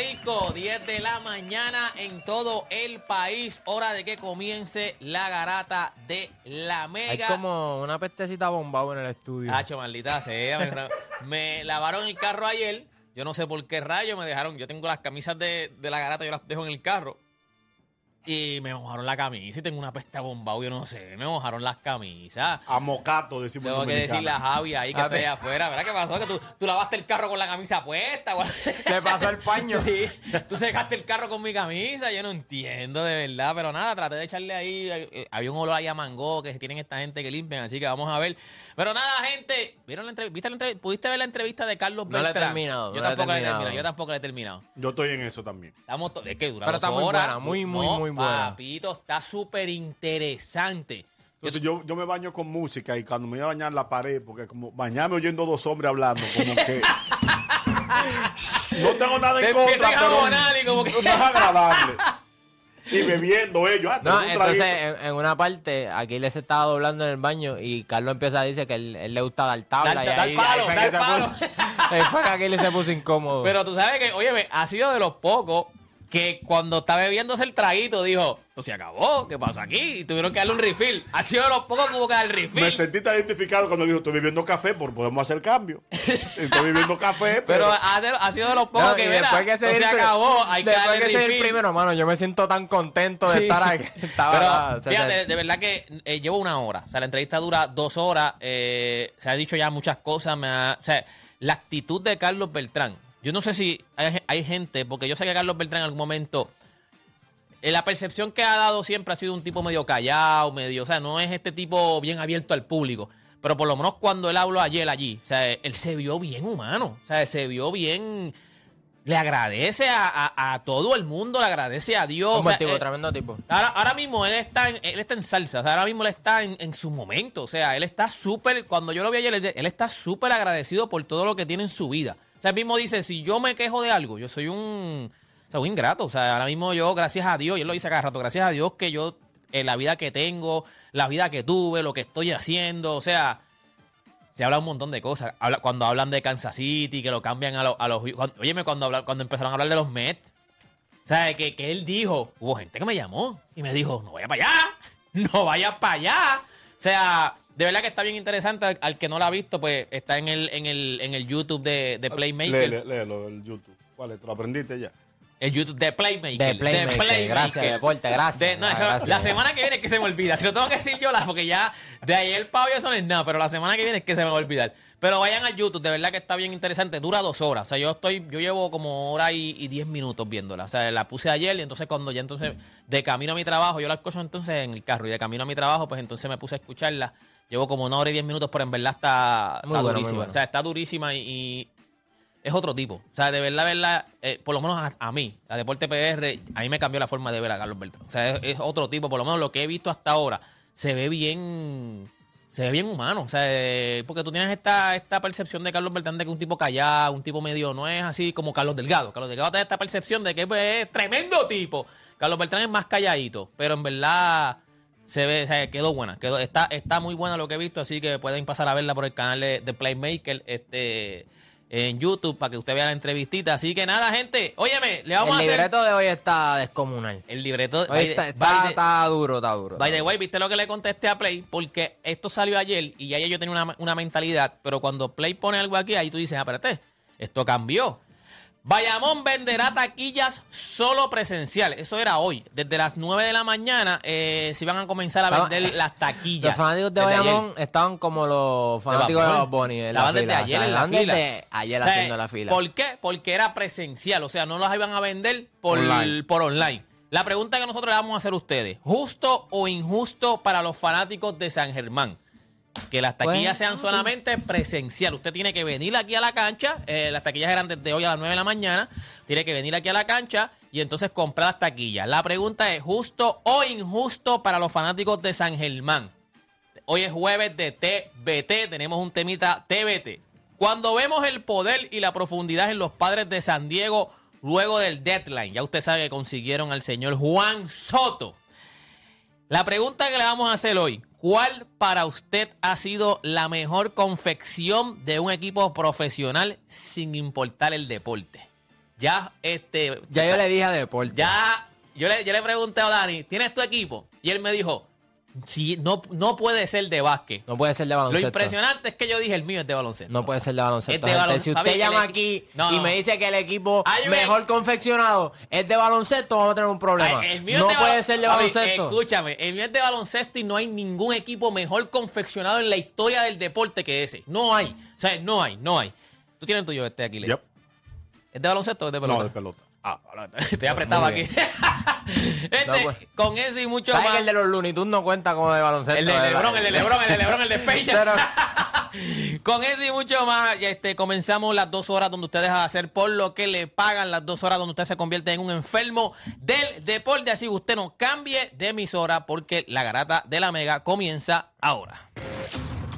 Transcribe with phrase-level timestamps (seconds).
[0.00, 0.52] Rico.
[0.54, 3.60] 10 de la mañana en todo el país.
[3.66, 7.26] Hora de que comience la garata de la Mega.
[7.28, 9.54] como una pestecita bombado en el estudio.
[9.54, 10.58] Hacho, maldita sea.
[10.58, 10.70] Me,
[11.26, 12.86] me lavaron el carro ayer.
[13.14, 14.56] Yo no sé por qué rayo me dejaron.
[14.56, 17.18] Yo tengo las camisas de, de la garata, yo las dejo en el carro.
[18.26, 21.16] Y me mojaron la camisa y tengo una peste a bombao, yo no sé.
[21.16, 22.60] Me mojaron las camisas.
[22.66, 24.12] A mocato, decimos Tengo en que dominicano.
[24.18, 25.68] decirle a Javi ahí que está allá afuera.
[25.70, 26.18] ¿Verdad qué pasó?
[26.20, 28.34] Que tú, tú lavaste el carro con la camisa puesta.
[28.86, 29.78] ¿Qué pasó el paño?
[29.84, 30.04] Sí,
[30.48, 32.12] tú secaste el carro con mi camisa.
[32.12, 33.52] Yo no entiendo de verdad.
[33.54, 34.88] Pero nada, traté de echarle ahí.
[34.90, 37.64] eh, había un olor ahí a mango que tienen esta gente que limpian.
[37.64, 38.36] Así que vamos a ver.
[38.76, 39.78] Pero nada, gente.
[39.86, 40.34] ¿Vieron la entrevista?
[40.34, 43.06] ¿Viste la entrev- ¿Pudiste ver la entrevista de Carlos No la he terminado, Yo no
[43.08, 43.74] la he tampoco la he terminado.
[43.76, 44.62] Yo tampoco la he terminado.
[44.74, 45.74] Yo estoy en eso también.
[45.78, 47.22] Estamos to- es que dura Pero está muy horas.
[47.26, 48.50] buena, muy, muy, No, muy buena.
[48.50, 51.06] Papito, está súper interesante.
[51.36, 54.22] Entonces yo, yo me baño con música y cuando me voy a bañar la pared,
[54.24, 56.82] porque como bañarme oyendo dos hombres hablando, como que...
[58.82, 61.94] no tengo nada en contra, pero y como que- no es agradable.
[62.92, 63.92] Y bebiendo ellos.
[63.94, 67.16] Ah, No, tengo un entonces en, en una parte, Aquiles se estaba doblando en el
[67.18, 69.94] baño y Carlos empieza a decir que él, él le gusta dar tabla.
[69.94, 71.26] Dar- y dar ahí, palo, ahí fue dar que se palo.
[71.26, 73.44] puso- ahí fue que Aquiles se puso incómodo.
[73.44, 75.66] Pero tú sabes que, oye, ha sido de los pocos
[76.10, 79.78] que cuando está bebiéndose el traguito dijo, pues se acabó, ¿qué pasó aquí?
[79.78, 81.04] Y tuvieron que darle un refill.
[81.12, 82.62] Ha sido de los pocos que hubo que dar el refill.
[82.64, 85.82] Me sentí tan identificado cuando dijo, estoy bebiendo café, porque podemos hacer cambio.
[85.90, 87.72] Estoy bebiendo café, pero pero...
[87.80, 90.44] ha, de- ha sido de los pocos No, que, mira, que se, no se acabó,
[90.46, 91.42] hay que darle que el se el refill.
[91.44, 93.42] primero, mano, yo me siento tan contento de Sí.
[93.44, 93.84] estar aquí.
[94.02, 96.82] Estaba- Pero fíjate, de verdad que eh, llevo una hora.
[96.86, 98.34] O sea, la entrevista dura dos horas.
[98.40, 100.36] eh, se ha dicho ya muchas cosas.
[100.36, 101.04] me ha- o sea,
[101.38, 102.96] la actitud de Carlos Beltrán.
[103.22, 105.98] Yo no sé si hay, hay gente, porque yo sé que Carlos Beltrán en algún
[105.98, 106.50] momento.
[107.62, 110.82] eh, la percepción que ha dado siempre ha sido un tipo medio callado, medio.
[110.82, 113.10] O sea, no es este tipo bien abierto al público.
[113.42, 116.44] Pero por lo menos cuando él habló ayer allí, o sea, él se vio bien
[116.46, 116.98] humano.
[117.04, 118.32] O sea, se vio bien.
[119.04, 122.34] Le agradece a, a- a todo el mundo, le agradece a Dios.
[122.34, 123.36] un o sea, tipo, eh, tremendo tipo.
[123.48, 126.10] Ahora, ahora mismo él está en, él está en salsa, o sea, ahora mismo él
[126.10, 129.32] está en, en su momento, o sea, él está súper, cuando yo lo vi ayer,
[129.34, 132.18] él, él está súper agradecido por todo lo que tiene en su vida.
[132.40, 135.12] O sea, él mismo dice, si yo me quejo de algo, yo soy un,
[135.46, 137.74] o sea, un ingrato, o sea, ahora mismo yo, gracias a Dios, y él lo
[137.74, 139.16] dice cada rato, gracias a Dios que yo,
[139.52, 143.40] eh, la vida que tengo, la vida que tuve, lo que estoy haciendo, o sea,
[144.34, 145.34] se habla un montón de cosas.
[145.38, 147.76] Habla- cuando hablan de Kansas City, que lo cambian a, los...
[148.14, 150.32] cuando, óyeme, cuando, habla- cuando empezaron a hablar de los Mets,
[151.02, 154.12] o sea, que, que él dijo, hubo gente que me llamó y me dijo, no
[154.12, 154.78] vaya para allá,
[155.32, 156.42] no vaya para allá.
[156.78, 158.64] O sea, de verdad que está bien interesante.
[158.64, 161.26] Al, al que no lo ha visto, pues está en el, en el, en el
[161.26, 162.52] YouTube de, de Playmaker.
[162.52, 163.76] Léelo, léelo, el YouTube.
[163.94, 164.20] ¿Cuál es?
[164.20, 164.90] ¿Te lo aprendiste ya?
[165.40, 166.36] El YouTube de Playmaker.
[166.38, 168.38] De Playmaker, gracias, Deporte, gracias.
[168.38, 169.08] De- no, Ah, gracias.
[169.08, 170.36] La semana que viene es que se me olvida.
[170.36, 171.72] Si lo tengo que decir yo, la, porque ya
[172.04, 174.14] de ayer para hoy eso no es nada, pero la semana que viene es que
[174.14, 174.74] se me va a olvidar.
[174.98, 177.00] Pero vayan a YouTube, de verdad que está bien interesante.
[177.00, 177.62] Dura dos horas.
[177.66, 180.64] O sea, yo estoy, yo llevo como hora y, y diez minutos viéndola.
[180.64, 182.52] O sea, la puse ayer y entonces cuando ya entonces
[182.86, 185.44] de camino a mi trabajo, yo la escucho entonces en el carro y de camino
[185.44, 187.14] a mi trabajo, pues entonces me puse a escucharla.
[187.48, 190.16] Llevo como una hora y diez minutos, pero en verdad está, bueno, durísima.
[190.18, 190.30] bueno.
[190.30, 191.68] O sea, está durísima y, y
[192.42, 192.94] es otro tipo.
[192.94, 196.40] O sea, de verdad, verdad, eh, por lo menos a, a mí, la Deporte PR,
[196.54, 198.06] a mí me cambió la forma de ver a Carlos Beltrán.
[198.06, 200.40] O sea, es, otro tipo, por lo menos lo que he visto hasta ahora,
[200.72, 202.10] se ve bien,
[202.50, 203.22] se ve bien humano.
[203.22, 206.38] O sea, eh, porque tú tienes esta, esta percepción de Carlos Beltrán de que un
[206.38, 209.12] tipo callado, un tipo medio, no es así como Carlos Delgado.
[209.12, 211.86] Carlos Delgado tiene esta percepción de que pues, es tremendo tipo.
[212.16, 214.58] Carlos Beltrán es más calladito, pero en verdad
[215.04, 217.80] se ve, o sea, quedó buena, quedó, está, está muy buena lo que he visto,
[217.80, 221.26] así que pueden pasar a verla por el canal de, de Playmaker, este
[221.70, 223.54] en YouTube para que usted vea la entrevistita.
[223.54, 227.22] Así que nada, gente, óyeme, le vamos El a hacer libreto de hoy está descomunal.
[227.28, 227.86] el libreto.
[227.88, 229.78] Hoy está, by está, está duro, está duro.
[229.78, 231.42] By the way, ¿viste lo que le contesté a Play?
[231.48, 235.58] Porque esto salió ayer y ya yo tenía una, una mentalidad, pero cuando Play pone
[235.58, 236.80] algo aquí, ahí tú dices, ah, espérate,
[237.18, 238.00] esto cambió.
[238.62, 241.72] Bayamón venderá taquillas solo presencial.
[241.72, 242.44] Eso era hoy.
[242.52, 245.94] Desde las 9 de la mañana eh, se iban a comenzar a Estaba- vender las
[245.94, 246.50] taquillas.
[246.50, 247.62] Los fanáticos de Bayamón ayer.
[247.62, 251.14] estaban como los fanáticos de en la Estaban desde ayer en la fila.
[251.14, 252.52] desde ayer O sea, haciendo la fila.
[252.52, 252.98] ¿Por qué?
[253.00, 256.22] Porque era presencial, o sea, no las iban a vender por Online.
[256.24, 256.84] por online.
[257.08, 260.76] La pregunta que nosotros le vamos a hacer a ustedes, ¿justo o injusto para los
[260.76, 262.18] fanáticos de San Germán?
[262.90, 265.14] Que las taquillas Pues- sean solamente presencial.
[265.14, 266.78] Usted tiene que venir aquí a la cancha.
[266.86, 268.88] eh, las taquillas eran desde hoy a las 9 de la mañana.
[269.26, 272.06] Tiene que venir aquí a la cancha y entonces comprar las taquillas.
[272.08, 276.10] La pregunta es, ¿justo o injusto para los fanáticos de San Germán?
[276.86, 280.20] Hoy es jueves de TBT, tenemos un temita TBT.
[280.56, 284.12] Cuando vemos el poder y la profundidad en los padres de San Diego
[284.42, 288.34] luego del deadline, ya usted sabe que consiguieron al señor Juan Soto.
[289.48, 293.94] La pregunta que le vamos a hacer hoy, ¿cuál para usted ha sido la mejor
[293.94, 298.48] confección de un equipo profesional sin importar el deporte?
[298.98, 301.12] Ya este Ya yo le dije a Deporte.
[301.14, 304.06] ya, yo le, yo le pregunté a Dani, ¿tienes tu equipo?
[304.22, 304.86] Y él me dijo,
[305.46, 307.46] sí, no, no puede ser de básquet.
[307.46, 308.26] No puede ser de Lo baloncesto.
[308.28, 310.12] impresionante es que yo dije, el mío es de baloncesto.
[310.12, 310.92] No puede ser de baloncesto.
[310.92, 311.18] Es de gente.
[311.20, 311.60] baloncesto.
[311.60, 312.82] Si usted llama aquí No, y no.
[312.82, 316.70] me dice que el equipo un mejor equi- confeccionado es de baloncesto, vamos a tener
[316.70, 317.20] un problema.
[317.20, 318.90] Ay, el mío no es de puede ser de baloncesto.
[318.90, 322.76] Escúchame, el mío es de baloncesto y no hay ningún equipo mejor confeccionado en la
[322.76, 324.22] historia del deporte que ese.
[324.26, 324.66] No hay.
[324.96, 325.92] O sea, no hay, no hay.
[326.38, 327.36] Tú tienes el tuyo este aquí, Leo.
[327.36, 327.40] Yep.
[328.32, 329.18] ¿Es de baloncesto o es de pelota?
[329.18, 329.62] No, de pelota.
[329.82, 329.98] Ah,
[330.50, 331.22] estoy apretado aquí.
[332.10, 332.96] Este, No, pues.
[333.14, 334.14] Con eso y mucho ¿Sabes más.
[334.14, 335.96] que el de los Looney Tunes no cuenta como de baloncesto?
[336.00, 336.12] El de.
[336.12, 338.18] Lebron, el de Lebron, el de Lebron, el de Jam.
[339.44, 343.10] Con eso y mucho más, este, comenzamos las dos horas donde ustedes a hacer por
[343.10, 346.84] lo que le pagan, las dos horas donde usted se convierte en un enfermo del
[346.84, 347.30] deporte.
[347.30, 352.10] Así que usted no cambie de emisora porque la garata de la mega comienza ahora.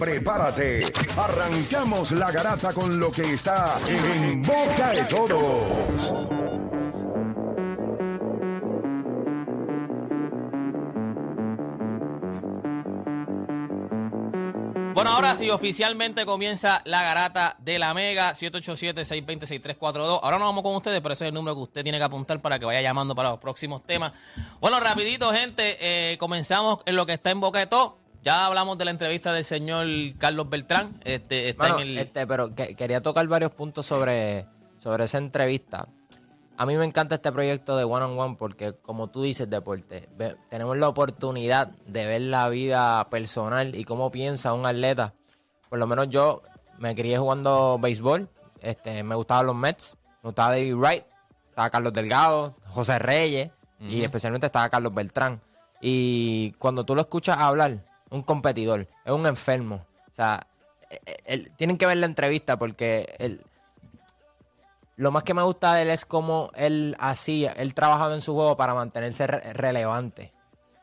[0.00, 0.90] prepárate.
[1.14, 6.40] Arrancamos la garata con lo que está en boca de todos.
[14.94, 20.20] Bueno, ahora sí, oficialmente comienza la garata de la Mega, 787-620-6342.
[20.22, 22.40] Ahora no vamos con ustedes, pero ese es el número que usted tiene que apuntar
[22.40, 24.12] para que vaya llamando para los próximos temas.
[24.60, 27.99] Bueno, rapidito, gente, eh, comenzamos en lo que está en boca de todo.
[28.22, 29.86] Ya hablamos de la entrevista del señor
[30.18, 31.00] Carlos Beltrán.
[31.04, 31.98] Este, está en el...
[31.98, 34.46] este, pero que- quería tocar varios puntos sobre,
[34.78, 35.88] sobre esa entrevista.
[36.58, 40.06] A mí me encanta este proyecto de One on One porque, como tú dices, deporte,
[40.18, 45.14] ve- tenemos la oportunidad de ver la vida personal y cómo piensa un atleta.
[45.70, 46.42] Por lo menos yo
[46.78, 48.28] me crié jugando béisbol,
[48.60, 51.04] este, me gustaban los Mets, me gustaba David Wright,
[51.48, 53.50] estaba Carlos Delgado, José Reyes
[53.80, 55.40] y especialmente estaba Carlos Beltrán.
[55.80, 59.84] Y cuando tú lo escuchas hablar, un competidor, es un enfermo.
[60.10, 60.46] O sea,
[60.90, 63.40] eh, eh, él- tienen que ver la entrevista porque él,
[64.96, 68.34] lo más que me gusta de él es cómo él hacía, él trabajaba en su
[68.34, 70.32] juego para mantenerse re- relevante.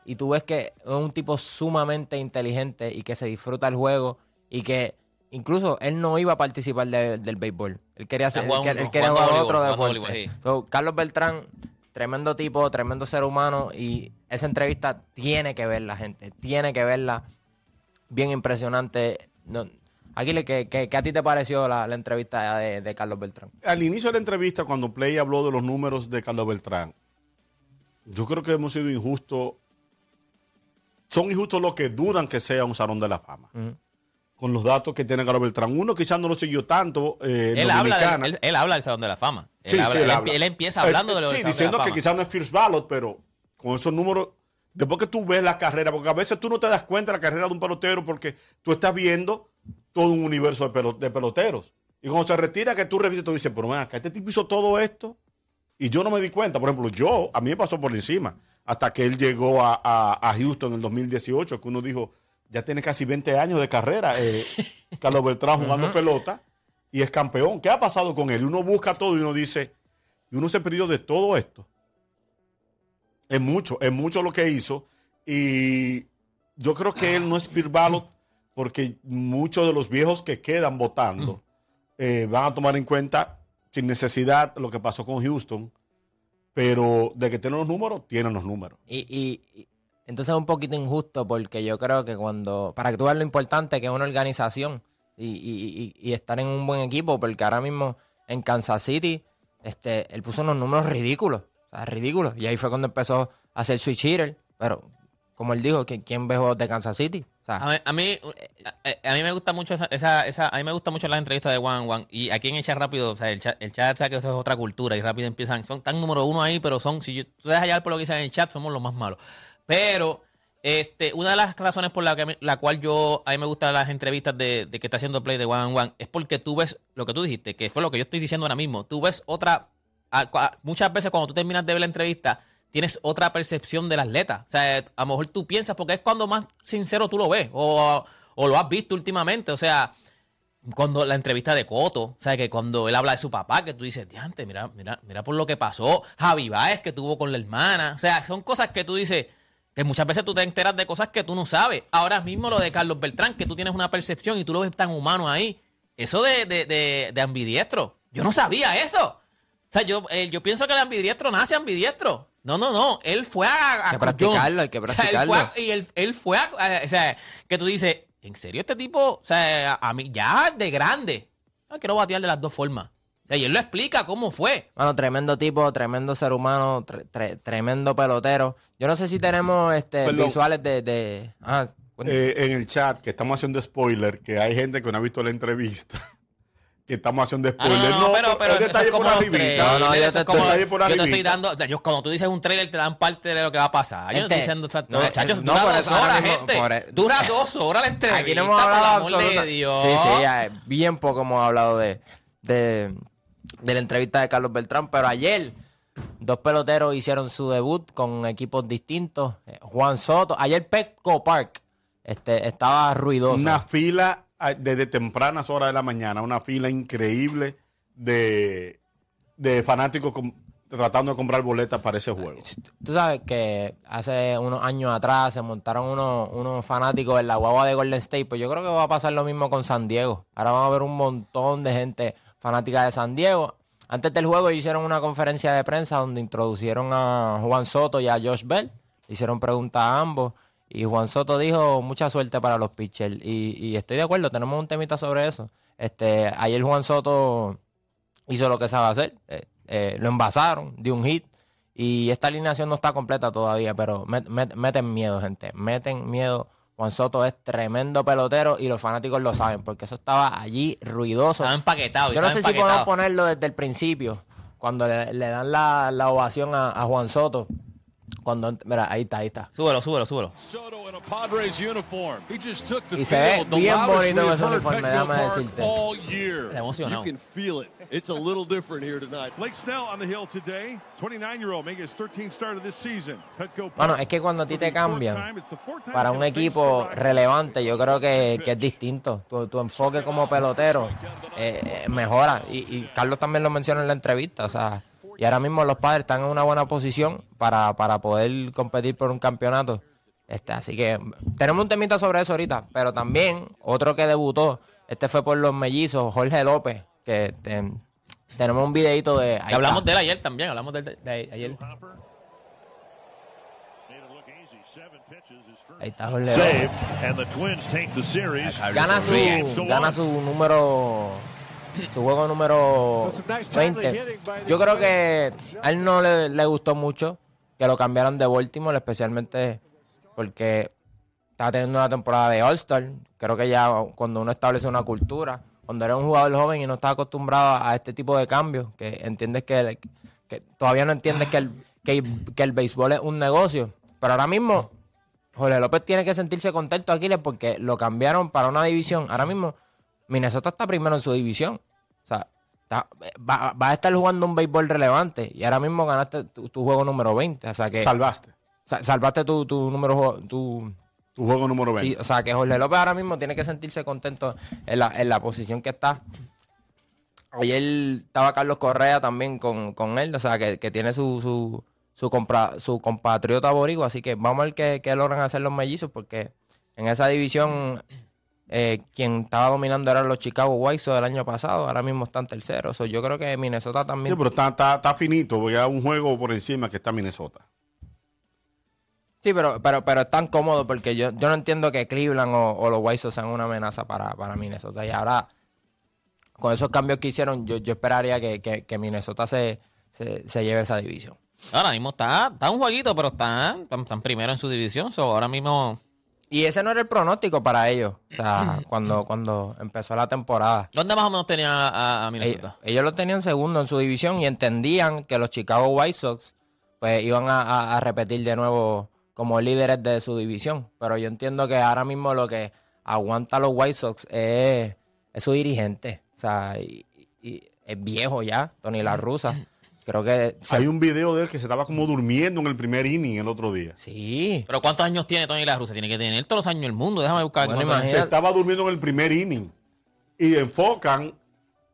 [0.04, 4.18] Y tú ves que es un tipo sumamente inteligente y que se disfruta el juego
[4.50, 4.94] y que
[5.30, 7.78] incluso él no iba a participar de- del béisbol.
[7.94, 10.00] Él quería, hacer, él, él quería jugar otro deporte.
[10.42, 11.46] So, Carlos Beltrán,
[11.98, 16.84] tremendo tipo, tremendo ser humano y esa entrevista tiene que ver la gente, tiene que
[16.84, 17.24] verla.
[18.08, 19.30] Bien impresionante.
[19.46, 19.68] No,
[20.14, 23.50] Aguile, ¿qué, qué, qué a ti te pareció la, la entrevista de, de Carlos Beltrán?
[23.64, 26.94] Al inicio de la entrevista, cuando Play habló de los números de Carlos Beltrán,
[28.04, 29.54] yo creo que hemos sido injustos.
[31.08, 33.50] Son injustos los que dudan que sea un salón de la fama.
[34.38, 35.76] Con los datos que tiene Carlos Beltrán.
[35.76, 37.18] Uno quizás no lo siguió tanto.
[37.22, 39.48] Eh, Él habla, él, él habla del Salón de la Fama.
[39.64, 40.46] Él, Sí, habla- sí, él, él habla.
[40.46, 42.28] empieza hablando de lo Eh, del Sí, Salón diciendo de la que quizás no es
[42.28, 43.18] First Ballot, pero
[43.56, 44.28] con esos números,
[44.74, 47.18] después que tú ves la carrera, porque a veces tú no te das cuenta de
[47.18, 49.50] la carrera de un pelotero porque tú estás viendo
[49.92, 51.72] todo un universo de, pelo- de peloteros.
[52.00, 54.46] Y cuando se retira, que tú revisas, tú dices, pero ven acá, este tipo hizo
[54.46, 55.16] todo esto
[55.78, 56.60] y yo no me di cuenta.
[56.60, 60.30] Por ejemplo, yo, a mí me pasó por encima, hasta que él llegó a, a-
[60.30, 62.12] a Houston en el 2018, que uno dijo,
[62.50, 64.44] ya tiene casi 20 años de carrera, eh,
[65.00, 66.42] Carlos Beltrán jugando pelota
[66.90, 67.60] y es campeón.
[67.60, 68.42] ¿Qué ha pasado con él?
[68.42, 69.72] Y uno busca todo y uno dice,
[70.30, 71.66] y uno se perdió de todo esto.
[73.28, 74.88] Es mucho, es mucho lo que hizo.
[75.26, 76.06] Y
[76.56, 78.08] yo creo que él no es Phil Ballot
[78.54, 81.44] porque muchos de los viejos que quedan votando
[81.98, 83.38] eh, van a tomar en cuenta
[83.70, 85.70] sin necesidad lo que pasó con Houston.
[86.54, 88.78] Pero de que tienen los números, tienen los números.
[88.88, 89.68] Y
[90.08, 93.86] entonces es un poquito injusto porque yo creo que cuando, para veas lo importante que
[93.86, 94.82] es una organización
[95.16, 97.96] y, y- y- estar en un buen equipo, porque ahora mismo
[98.26, 99.22] en Kansas City,
[99.62, 102.34] este, él puso unos números ridículos, o sea, ridículos.
[102.36, 104.82] Y ahí fue cuando empezó a hacer switch hitter, pero
[105.34, 107.24] como él dijo, ¿qui- ¿quién ve de Kansas City?
[107.42, 108.18] O sea, A mí, a mí,
[109.04, 111.18] a, a mí me gusta mucho esa, esa, esa- a mí me gusta mucho las
[111.18, 113.72] entrevistas de on One y aquí en el chat rápido, o sea, el chat, el
[113.72, 116.60] chat sabe que eso es otra cultura y rápido empiezan, son tan número uno ahí,
[116.60, 118.72] pero son, si yo, tú dejas hallar por lo que dicen en el chat, somos
[118.72, 119.18] los más malos.
[119.68, 120.22] Pero,
[120.62, 123.74] este, una de las razones por la, que, la cual yo, a mí me gustan
[123.74, 126.56] las entrevistas de, de que está haciendo play de One on One es porque tú
[126.56, 129.02] ves lo que tú dijiste, que fue lo que yo estoy diciendo ahora mismo, tú
[129.02, 129.68] ves otra,
[130.62, 134.46] muchas veces cuando tú terminas de ver la entrevista, tienes otra percepción del atleta.
[134.48, 137.50] O sea, a lo mejor tú piensas, porque es cuando más sincero tú lo ves,
[137.52, 138.06] o,
[138.36, 139.52] o lo has visto últimamente.
[139.52, 139.92] O sea,
[140.74, 143.74] cuando la entrevista de Coto, o sea, que cuando él habla de su papá, que
[143.74, 147.32] tú dices, diante, mira, mira, mira por lo que pasó, Javi Baez que tuvo con
[147.32, 147.92] la hermana.
[147.94, 149.26] O sea, son cosas que tú dices,
[149.78, 151.84] que muchas veces tú te enteras de cosas que tú no sabes.
[151.92, 154.72] Ahora mismo lo de Carlos Beltrán, que tú tienes una percepción y tú lo ves
[154.74, 155.60] tan humano ahí.
[155.96, 157.96] Eso de, de, de, de ambidiestro.
[158.10, 159.06] Yo no sabía eso.
[159.06, 162.28] O sea, yo, eh, yo pienso que el ambidiestro nace ambidiestro.
[162.42, 162.98] No, no, no.
[163.04, 163.50] Él fue a.
[163.52, 165.62] a Hay que practicarlo, hay que O sea, él fue a- practicarlo.
[165.62, 166.50] y él, él fue a.
[166.58, 167.16] a- O sea,
[167.46, 168.98] que tú dices, ¿en serio este tipo?
[169.00, 171.28] O sea, a, a mí, ya de grande.
[171.70, 172.90] No quiero batear de las dos formas.
[173.30, 174.70] Y él lo explica cómo fue.
[174.74, 178.56] Bueno, tremendo tipo, tremendo ser humano, tre- tre- tremendo pelotero.
[178.78, 180.26] Yo no sé si tenemos este, Perdón.
[180.26, 181.32] visuales de...
[181.42, 181.66] ah.
[182.06, 185.20] Eh, en el chat que estamos haciendo spoiler, que hay gente que no ha visto
[185.22, 185.98] la entrevista,
[186.86, 187.90] que estamos haciendo Ah, no, spoiler.
[187.90, 190.06] no, no, pero, pero es eso detalle es como por los No, no, yo te
[190.20, 192.76] es como- estoy- por yo te estoy dando, yo, cuando tú dices un trailer te
[192.76, 194.14] dan parte de lo que va a pasar.
[194.14, 196.22] Yo no Gente, estoy diciendo no, No, chachos, no, dura por dos eso ahora horas,
[196.22, 196.54] mismo, gente.
[196.56, 198.22] por e- Dura dos horas la entrevista.
[198.22, 199.82] Aquí no hemos por hablado el amor absoluta- de Dios.
[199.82, 202.00] Sí, sí, eh, bien poco hemos hablado de,
[202.42, 202.94] de,
[203.62, 205.52] de la entrevista de Carlos Beltrán, pero ayer
[206.20, 209.34] dos peloteros hicieron su debut con equipos distintos.
[209.46, 211.62] Eh, Juan Soto, ayer Petco Park
[212.04, 213.34] este, estaba ruidoso.
[213.34, 214.24] Una fila
[214.58, 217.56] desde tempranas horas de la mañana, una fila increíble
[217.94, 218.80] de,
[219.36, 220.12] de fanáticos
[220.68, 222.40] tratando de comprar boletas para ese juego.
[222.84, 227.66] Tú sabes que hace unos años atrás se montaron unos, unos fanáticos en la guagua
[227.66, 230.26] de Golden State, pues yo creo que va a pasar lo mismo con San Diego.
[230.34, 233.54] Ahora van a ver un montón de gente fanática de San Diego.
[233.88, 238.20] Antes del juego hicieron una conferencia de prensa donde introducieron a Juan Soto y a
[238.20, 238.70] Josh Bell.
[239.08, 240.34] Hicieron preguntas a ambos.
[240.68, 243.16] Y Juan Soto dijo mucha suerte para los pitchers.
[243.22, 245.48] Y, estoy de acuerdo, tenemos un temita sobre eso.
[245.78, 247.58] Este, ayer Juan Soto
[248.26, 249.14] hizo lo que sabe hacer.
[249.28, 251.24] eh, eh, lo envasaron, dio un hit.
[251.74, 255.52] Y esta alineación no está completa todavía, pero met- met- meten miedo, gente.
[255.54, 256.48] Meten miedo.
[256.78, 261.42] Juan Soto es tremendo pelotero y los fanáticos lo saben, porque eso estaba allí ruidoso.
[261.42, 262.12] Estaba empaquetado.
[262.12, 264.22] Yo no sé si podemos ponerlo desde el principio,
[264.58, 267.48] cuando le, le dan la, la ovación a, a Juan Soto.
[268.22, 269.50] Cuando, mira, ahí está, ahí está.
[269.52, 270.32] Súbelo, súbelo, súbelo.
[272.96, 275.62] Y se ve bien bonito we ese uniforme, déjame decirte.
[275.62, 277.04] Está emocionado.
[277.04, 277.70] You can feel it.
[277.90, 279.32] It's a little different here tonight.
[279.38, 280.78] Blake Snell on the hill today.
[281.00, 283.22] 29-year-old making his 13th start of this season.
[283.38, 285.16] Petco Bueno, es que cuando a ti te cambian
[285.92, 289.22] para un equipo relevante, yo creo que, que es distinto.
[289.28, 290.90] Tu, tu enfoque como pelotero
[291.36, 292.42] eh, eh, mejora.
[292.50, 294.44] Y, y Carlos también lo menciona en la entrevista.
[294.44, 294.82] O sea,
[295.18, 299.10] y ahora mismo los padres están en una buena posición para, para poder competir por
[299.10, 299.82] un campeonato.
[300.28, 300.96] Este, así que
[301.36, 305.52] tenemos un temita sobre eso ahorita, pero también otro que debutó, este fue por los
[305.52, 307.34] mellizos, Jorge López, que
[308.36, 309.40] tenemos un videito de...
[309.42, 311.56] Ahí hablamos de él ayer también, hablamos de, él de ayer.
[315.80, 316.70] Ahí está Jorge López.
[318.72, 321.10] Gana su, gana su número
[321.92, 323.12] su juego número
[323.54, 324.18] 20.
[324.46, 325.32] Yo creo que
[325.62, 327.18] a él no le, le gustó mucho
[327.58, 329.60] que lo cambiaran de Baltimore, especialmente
[330.14, 330.70] porque
[331.30, 332.90] estaba teniendo una temporada de All-Star.
[333.16, 336.74] Creo que ya cuando uno establece una cultura, cuando eres un jugador joven y no
[336.74, 339.78] estás acostumbrado a este tipo de cambios, que entiendes que,
[340.28, 341.50] que todavía no entiendes que el,
[341.84, 342.02] que,
[342.34, 343.72] que el béisbol es un negocio.
[344.00, 344.70] Pero ahora mismo,
[345.34, 349.06] Jorge López tiene que sentirse contento, Aquiles, porque lo cambiaron para una división.
[349.08, 349.54] Ahora mismo,
[350.08, 351.60] Minnesota está primero en su división.
[352.70, 352.86] Está-
[353.18, 355.30] va, va a estar jugando un béisbol relevante.
[355.34, 357.48] Y ahora mismo ganaste tu, tu juego número 20.
[357.48, 358.32] O sea que Salvaste.
[358.64, 360.72] sa- salvaste tu, tu número tu,
[361.14, 361.94] Tu juego número 20.
[361.94, 365.08] Sí, o sea, que Jorge López ahora mismo tiene que sentirse contento en la, en
[365.08, 366.02] la posición que está.
[367.30, 367.62] Ayer
[368.06, 371.62] estaba Carlos Correa también con, con él, o sea, que, que tiene su, su,
[371.94, 375.52] su, compra- su compatriota boricua, así que vamos a ver qué, qué logran hacer los
[375.52, 376.32] mellizos, porque
[376.76, 377.82] en esa división
[378.48, 382.26] eh, quien estaba dominando eran los Chicago White Sox del año pasado, ahora mismo están
[382.26, 382.76] terceros.
[382.76, 384.16] So, yo creo que Minnesota Sí, también...
[384.16, 387.46] pero está, está, está finito, porque hay un juego por encima que está Minnesota.
[389.22, 392.52] Sí, pero, pero, pero es tan cómodo porque yo, yo no entiendo que Cleveland o,
[392.52, 394.86] o los White Sox sean una amenaza para, para Minnesota.
[394.86, 395.26] Y ahora,
[396.34, 399.58] con esos cambios que hicieron, yo, yo esperaría que, que- que Minnesota se,
[399.90, 401.16] se, se lleve esa división.
[401.52, 404.92] Ahora mismo está, está un jueguito, pero están, están, están primero en su división.
[404.92, 405.80] so, ahora mismo.
[406.30, 407.94] Y ese no era el pronóstico para ellos.
[408.10, 410.68] O sea, cuando, cuando empezó la temporada.
[410.74, 412.56] ¿Dónde más o menos tenía a, a Ellos, Minnesota?
[412.62, 416.34] ellos lo tenían segundo en su división y entendían que los Chicago White Sox
[416.80, 420.68] pues iban a, a- a repetir de nuevo como líderes de su división.
[420.78, 422.52] Pero yo entiendo que ahora mismo lo que
[422.84, 424.76] aguanta a los White Sox es,
[425.12, 426.02] es su dirigente.
[426.14, 426.84] O sea, y-
[427.22, 429.34] y es viejo ya, Tony La Russa.
[429.90, 432.56] Creo que se- Hay un video de él que se estaba como durmiendo en el
[432.56, 433.72] primer inning el otro día.
[433.76, 434.44] sí.
[434.46, 435.72] Pero ¿cuántos años tiene Tony La Russa?
[435.72, 437.00] Tiene que tener todos los años del mundo.
[437.00, 437.46] Déjame buscar.
[437.52, 437.82] Bueno.
[437.84, 439.50] Se estaba durmiendo en el primer inning.
[440.18, 441.14] Y enfocan,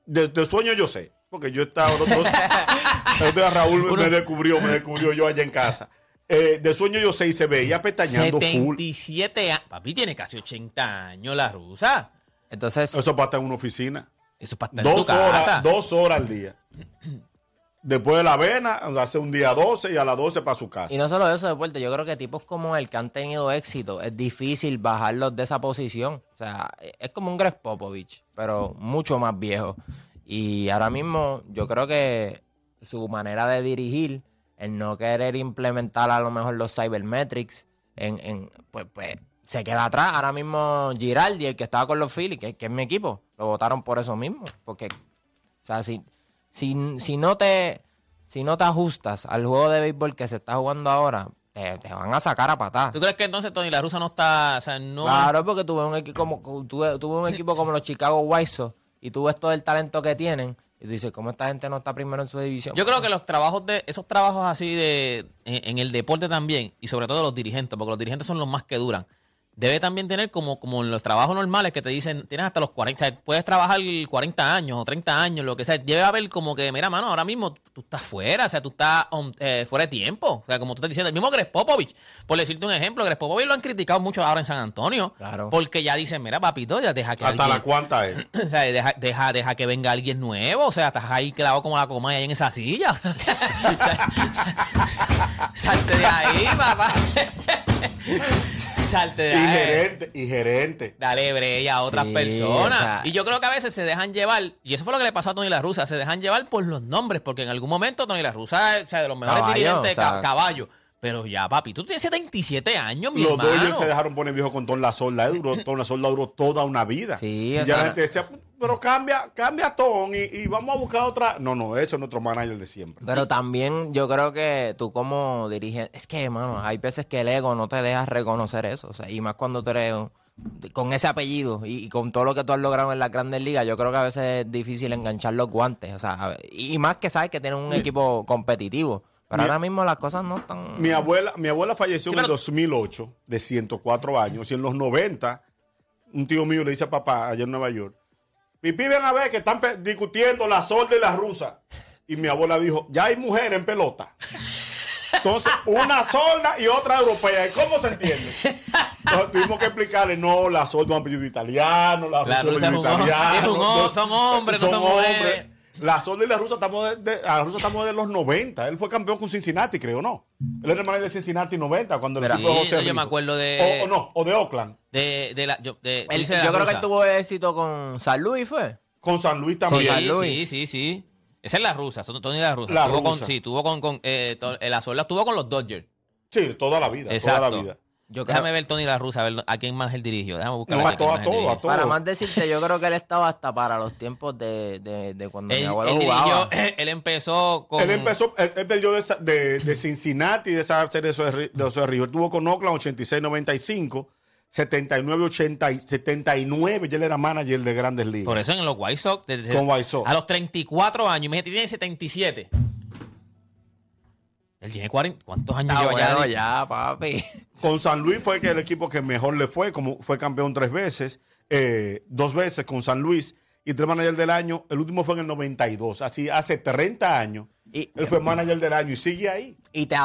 [0.07, 2.15] de, de sueño yo sé, porque yo estaba, el otro,
[3.21, 5.89] el otro día Raúl me, me descubrió, me descubrió yo allá en casa.
[6.29, 8.77] Eh, de sueño yo sé y se veía pestañando full.
[8.77, 9.63] 77 años.
[9.69, 12.13] Papi tiene casi 80 años la rusa.
[12.51, 14.09] Entonces, Eso para estar en una oficina.
[14.39, 15.61] Eso es para estar en tu Dos horas, casa.
[15.63, 16.57] dos horas al día.
[17.85, 20.95] Después de la avena, hace un día 12 y a las 12 para su casa.
[20.95, 24.01] Y no solo eso, deporte, yo creo que tipos como él que han tenido éxito,
[24.01, 26.23] es difícil bajarlos de esa posición.
[26.33, 29.77] O sea, es como un Greg Popovich, pero mucho más viejo.
[30.25, 32.43] Y ahora mismo yo creo que
[32.81, 34.23] su manera de dirigir,
[34.57, 37.67] el no querer implementar a lo mejor los cybermetrics,
[37.97, 40.15] en, en, pues, pues se queda atrás.
[40.15, 43.47] Ahora mismo Giraldi, el que estaba con los Phillies, que, que es mi equipo, lo
[43.47, 44.47] votaron por eso mismo.
[44.65, 46.03] Porque, o sea, si,
[46.55, 47.83] si, si no te
[48.29, 51.93] si no te ajustas al juego de béisbol que se está jugando ahora, te, te
[51.93, 52.93] van a sacar a patar.
[52.93, 54.57] ¿Tú crees que entonces Tony La Russa no está.
[54.59, 55.05] O sea, no.
[55.05, 58.75] Claro, porque tuve un equipo como tuve, tuve un equipo como los Chicago White Sox
[59.01, 61.79] y tú ves todo el talento que tienen y tú dices, ¿cómo esta gente no
[61.79, 62.75] está primero en su división?
[62.77, 63.83] Yo creo que los trabajos de.
[63.89, 65.27] Esos trabajos así de.
[65.45, 66.73] En, en el deporte también.
[66.81, 69.07] Y sobre todo los dirigentes, porque los dirigentes son los más que duran.
[69.57, 72.71] Debe también tener como, como en los trabajos normales que te dicen, tienes hasta los
[72.71, 75.79] 40, o sea, puedes trabajar 40 años o 30 años, lo que sea.
[75.79, 79.07] Debe haber como que, mira, mano, ahora mismo tú estás fuera, o sea, tú estás
[79.13, 80.43] um, eh, fuera de tiempo.
[80.43, 81.95] O sea, como tú estás diciendo, el mismo Greg Popovich,
[82.27, 85.15] por decirte un ejemplo, Greg Popovich lo han criticado mucho ahora en San Antonio.
[85.17, 85.51] Claro.
[85.51, 88.27] Porque ya dicen, mira, papito, ya deja que Hasta alguien- la cuanta es.
[88.45, 90.67] o sea, deja, deja, deja que venga alguien nuevo.
[90.67, 92.93] O sea, estás ahí clavado como la coma ahí en esa silla.
[93.65, 96.89] O sea, salte de ahí, papá.
[98.89, 100.95] Salte de Y gerente, y gerente.
[100.99, 102.79] Dale break a otras Sí, personas.
[102.81, 104.99] o sea- y yo creo que a veces se dejan llevar, y eso fue lo
[104.99, 107.49] que le pasó a Tony La Russa, se dejan llevar por los nombres, porque en
[107.49, 110.21] algún momento Tony La Russa, o sea, de los mejores Caballo, dirigentes, o sea- ca-
[110.21, 110.69] caballo.
[111.05, 113.51] Pero ya, papi, tú tienes 77 años, mi Los hermano.
[113.51, 115.29] Dodgers se dejaron poner viejo con Don La Solda.
[115.29, 117.19] Duró, Don La Solda duró toda una vida.
[117.19, 118.27] Sí, y ya sea- la gente decía,
[118.59, 121.37] pero cambia, cambia a Ton y, y vamos a buscar otra.
[121.39, 123.05] No, no, eso es nuestro manager de siempre.
[123.05, 127.29] Pero también yo creo que tú como dirigente, es que, hermano, hay veces que el
[127.29, 128.89] ego no te deja reconocer eso.
[128.89, 130.11] O sea, y más cuando tú eres un-
[130.73, 133.43] con ese apellido y, y con todo lo que tú has logrado en las grandes
[133.43, 135.93] ligas, yo creo que a veces es difícil enganchar los guantes.
[135.93, 139.03] O sea, y más que sabes que tienen un equipo competitivo.
[139.37, 140.81] Pero Mi- ahora mismo las cosas no están...
[140.81, 144.63] Mi abuela, mi abuela falleció Sí, en el pero- 2008, de 104 años, y en
[144.63, 145.43] los 90,
[146.13, 147.95] un tío mío le dice a papá allá en Nueva York,
[148.61, 151.61] Pipi, ven a ver que están discutiendo la solda y la rusa.
[152.07, 154.15] Y mi abuela dijo, ya hay mujeres en pelota.
[155.13, 157.47] Entonces, una solda y otra europea.
[157.47, 158.25] ¿Y ¿Cómo se entiende?
[159.07, 162.55] Entonces, tuvimos que explicarle, no, la solda es un apellido italiano, la, La rusa es
[162.55, 163.93] rusa un es un apellido italiano.
[163.93, 165.47] son hombres, no son mujeres.
[165.81, 168.69] La Sola y la Rusa estamos de, de- a la Rusa estamos de los 90.
[168.69, 170.27] Él fue campeón con Cincinnati, creo, ¿no?
[170.63, 173.81] Él era el manager de Cincinnati 90 cuando el equipo sí, yo me acuerdo de-
[173.83, 174.77] O, o no, o de Oakland.
[174.93, 176.77] De, de la, yo, de, Él- dice de la yo creo que rusa.
[176.77, 178.79] él tuvo éxito con San Luis, ¿fue?
[179.01, 179.87] Con San Luis Sí, también.
[179.87, 180.49] San sí, Luis.
[180.49, 181.05] sí, sí.
[181.43, 182.73] Esa es la rusa, son Tony la rusa.
[182.73, 185.49] La Tuvo con- sí, tuvo con, con eh, to- el Azul la tuvo con los
[185.49, 185.87] Dodgers.
[186.31, 187.13] Sí, toda la vida.
[187.13, 187.41] Exacto.
[187.41, 187.79] Toda la vida.
[188.15, 190.39] Yo creo- Déjame ver Tony la rusa, a ver a quién más él dirigió.
[190.39, 191.69] Déjame buscar No, a todo, a todo, a todo.
[191.71, 195.29] Para más decirte, yo creo que él estaba hasta para los tiempos de, de, de
[195.29, 196.49] cuando mi Él, abuelo él jugaba.
[196.49, 197.83] dirigió, él empezó con.
[197.83, 202.03] Él empezó, él, él perdió de, de, de Cincinnati, de esa serie de Ri- de.
[202.05, 204.07] Él tuvo con Oakland 86-95,
[204.53, 206.89] 79-80, 79.
[206.89, 208.27] Ya él era manager de Grandes Ligas.
[208.27, 209.27] Por eso en los White Sox.
[209.27, 210.09] desde- Con White Sox.
[210.09, 211.27] A los 34 años.
[211.27, 212.49] Imagínate, tiene 77.
[214.65, 215.25] Él tiene 40.
[215.25, 216.07] ¿Cuántos años Está lleva ya?
[216.09, 217.25] bueno de- ya, papi.
[217.61, 220.73] Con San Luis fue que el equipo que mejor le fue, como fue campeón tres
[220.73, 224.65] veces, eh, dos veces con San Luis y tres manager del año.
[224.71, 227.47] El último fue en el 92, así hace 30 años.
[227.73, 229.57] Y- él fue manager del año y sigue ahí.
[229.73, 229.97] Y te